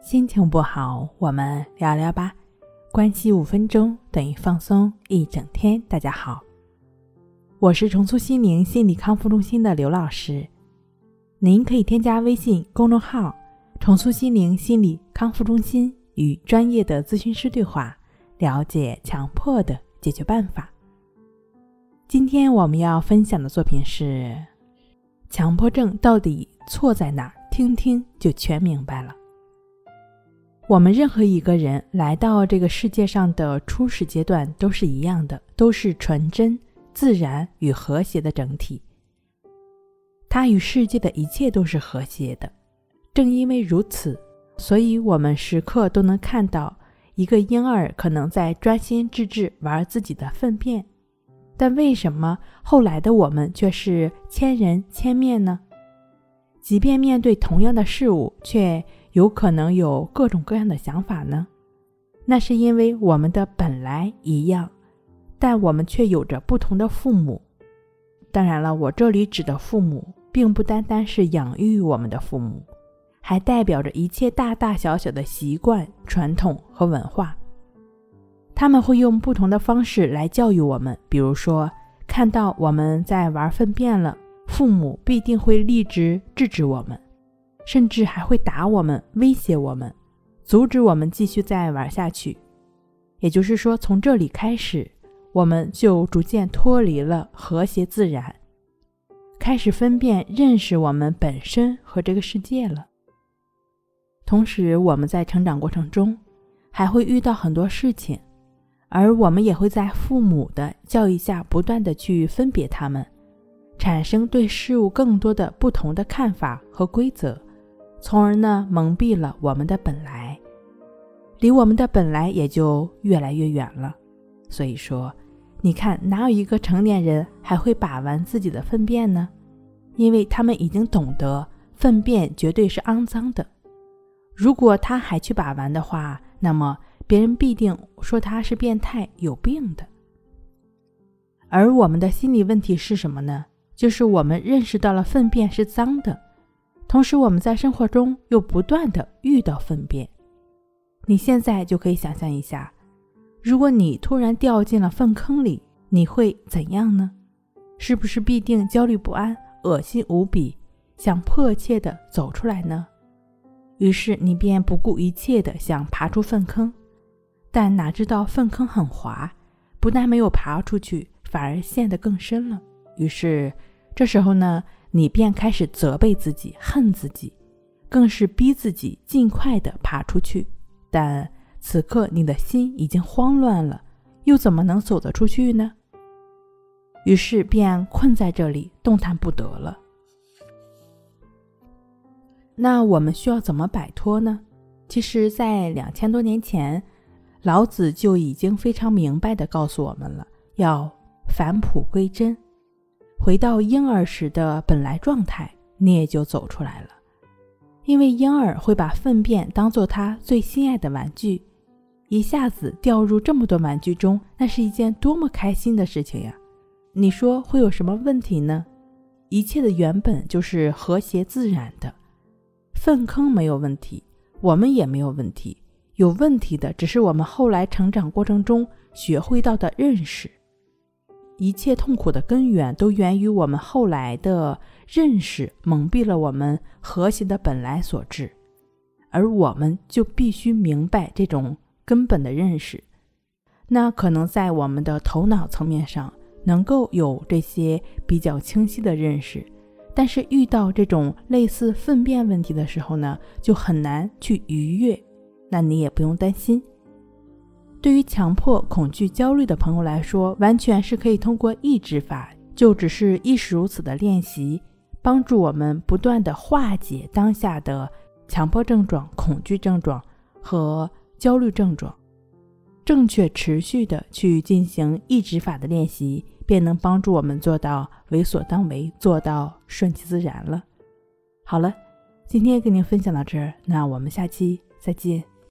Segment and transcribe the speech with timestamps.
[0.00, 2.34] 心情不好，我们聊聊吧。
[2.90, 5.78] 关系五分钟等于放松一整天。
[5.82, 6.40] 大家好，
[7.58, 10.48] 我是重塑心灵心理康复中心的刘老师。
[11.38, 13.34] 您可以添加微信公众号
[13.78, 17.94] “重塑心灵心理康复中心”，与专业的咨询师对话，
[18.38, 20.70] 了解强迫的解决办法。
[22.08, 24.34] 今天我们要分享的作品是：
[25.28, 27.34] 强迫症到底错在哪儿？
[27.50, 29.14] 听听就全明白了。
[30.70, 36.56] 我们任何一个人来到这个世界上的初始阶段都是一样的，都是纯真、
[36.94, 38.80] 自然与和谐的整体。
[40.28, 42.48] 它与世界的一切都是和谐的。
[43.12, 44.16] 正因为如此，
[44.58, 46.78] 所以我们时刻都能看到
[47.16, 50.84] 一个婴儿可能在专心致志玩自己的粪便。
[51.56, 55.58] 但为什么后来的我们却是千人千面呢？
[56.60, 61.46] 即便面对同样的事物，却有可能有各种各样的想法呢？
[62.24, 64.70] 那是因为我们的本来一样，
[65.38, 67.40] 但我们却有着不同的父母。
[68.30, 72.62] 当然了，我这里指的父母，并不单单是养育我们的父母，
[73.20, 77.36] 还代表着一切大大小小的习惯、传统和文化。
[78.54, 81.68] 他们会用不同的方式来教育我们，比如说，
[82.06, 84.16] 看到我们在玩粪便了。
[84.46, 87.00] 父母必定会立即制止我们，
[87.70, 89.94] 甚至还会打我们、威胁我们，
[90.42, 92.36] 阻止我们继续再玩下去。
[93.20, 94.90] 也就是说，从这里开始，
[95.32, 98.34] 我们就逐渐脱离了和谐自然，
[99.38, 102.84] 开始分辨、认识我们本身和这个世界了。
[104.26, 106.18] 同时，我们在成长过程中
[106.72, 108.18] 还会遇到很多事情，
[108.88, 113.06] 而我们也会在父母的教育下不断的去分别他们。
[113.78, 117.40] 产生对事物更多的不同的看法和规则，
[118.00, 120.38] 从而呢蒙蔽了我们的本来，
[121.38, 123.94] 离我们的本来也就越来越远了。
[124.48, 125.12] 所以说，
[125.60, 129.28] 你看哪有一个成年人还会把玩自己的粪便呢？
[129.96, 133.46] 因为他们已经懂得粪便绝对是肮脏的。
[134.34, 139.86] 如果他还去把玩的话，那么别人必定说他是变态、有病的。
[141.48, 143.44] 而我们的心理问题是什么呢？
[143.76, 146.18] 就是我们认识到了粪便是脏的，
[146.90, 150.08] 同时我们在生活中又不断的遇到粪便。
[151.06, 152.72] 你现在就可以想象一下，
[153.40, 157.08] 如果你突然掉进了粪坑里，你会怎样呢？
[157.78, 160.56] 是不是必定焦虑不安、恶心无比，
[160.96, 162.84] 想迫切的走出来呢？
[163.78, 166.72] 于是你便不顾一切的想爬出粪坑，
[167.52, 169.32] 但哪知道粪坑很滑，
[169.78, 172.60] 不但没有爬出去，反而陷得更深了。
[172.96, 173.52] 于是。
[173.92, 177.32] 这时候呢，你便开始责备自己、恨自己，
[177.88, 180.46] 更是逼自己尽快的爬出去。
[180.90, 181.30] 但
[181.60, 183.82] 此刻你的心已经慌乱了，
[184.24, 185.72] 又怎么能走得出去呢？
[187.06, 189.78] 于是便困在这里，动弹不得了。
[192.56, 194.40] 那我们需要怎么摆脱呢？
[194.88, 196.82] 其实，在两千多年前，
[197.42, 200.26] 老子就已经非常明白的告诉我们了：
[200.56, 200.90] 要
[201.28, 202.36] 返璞归真。
[203.22, 206.88] 回到婴儿时的本来状态，你也就走出来了。
[207.84, 211.42] 因为婴儿会把粪便当做他最心爱的玩具，
[212.08, 216.34] 一下子掉入这么多玩具中，那是一件多么开心的事情呀！
[216.94, 218.64] 你说会有什么问题呢？
[219.28, 221.92] 一切的原本就是和谐自然的，
[222.72, 224.02] 粪坑没有问题，
[224.40, 225.58] 我们也没有问题，
[225.96, 230.30] 有问题的只是我们后来成长过程中学会到的认识。
[231.40, 238.30] 一切痛苦的根源都源于我们后来的认识蒙蔽了我们和谐的本来所致，
[239.08, 241.56] 而我们就必须明白这种
[241.86, 242.84] 根本的认识。
[243.68, 246.12] 那可能在我们的头脑层面上
[246.44, 249.42] 能够有这些比较清晰的认识，
[249.94, 255.02] 但是遇到这种类似粪便问题的时候呢，就很难去逾越。
[255.50, 256.62] 那你也不用担心。
[257.80, 264.60] 对于强迫、恐惧、焦虑的朋友来说，完全是可以通过抑制法，就只是亦是如此的练习，
[265.00, 267.90] 帮助我们不断的化解当下的
[268.28, 270.02] 强迫症状、恐惧症状
[270.42, 270.88] 和
[271.18, 271.94] 焦虑症状。
[272.84, 280.62] 正确持续的去进行抑制法的练习，便能帮助我们做到为所当为，做到顺其自然了。
[281.44, 281.72] 好了，
[282.26, 285.29] 今天跟您分享到这儿，那我们下期再见。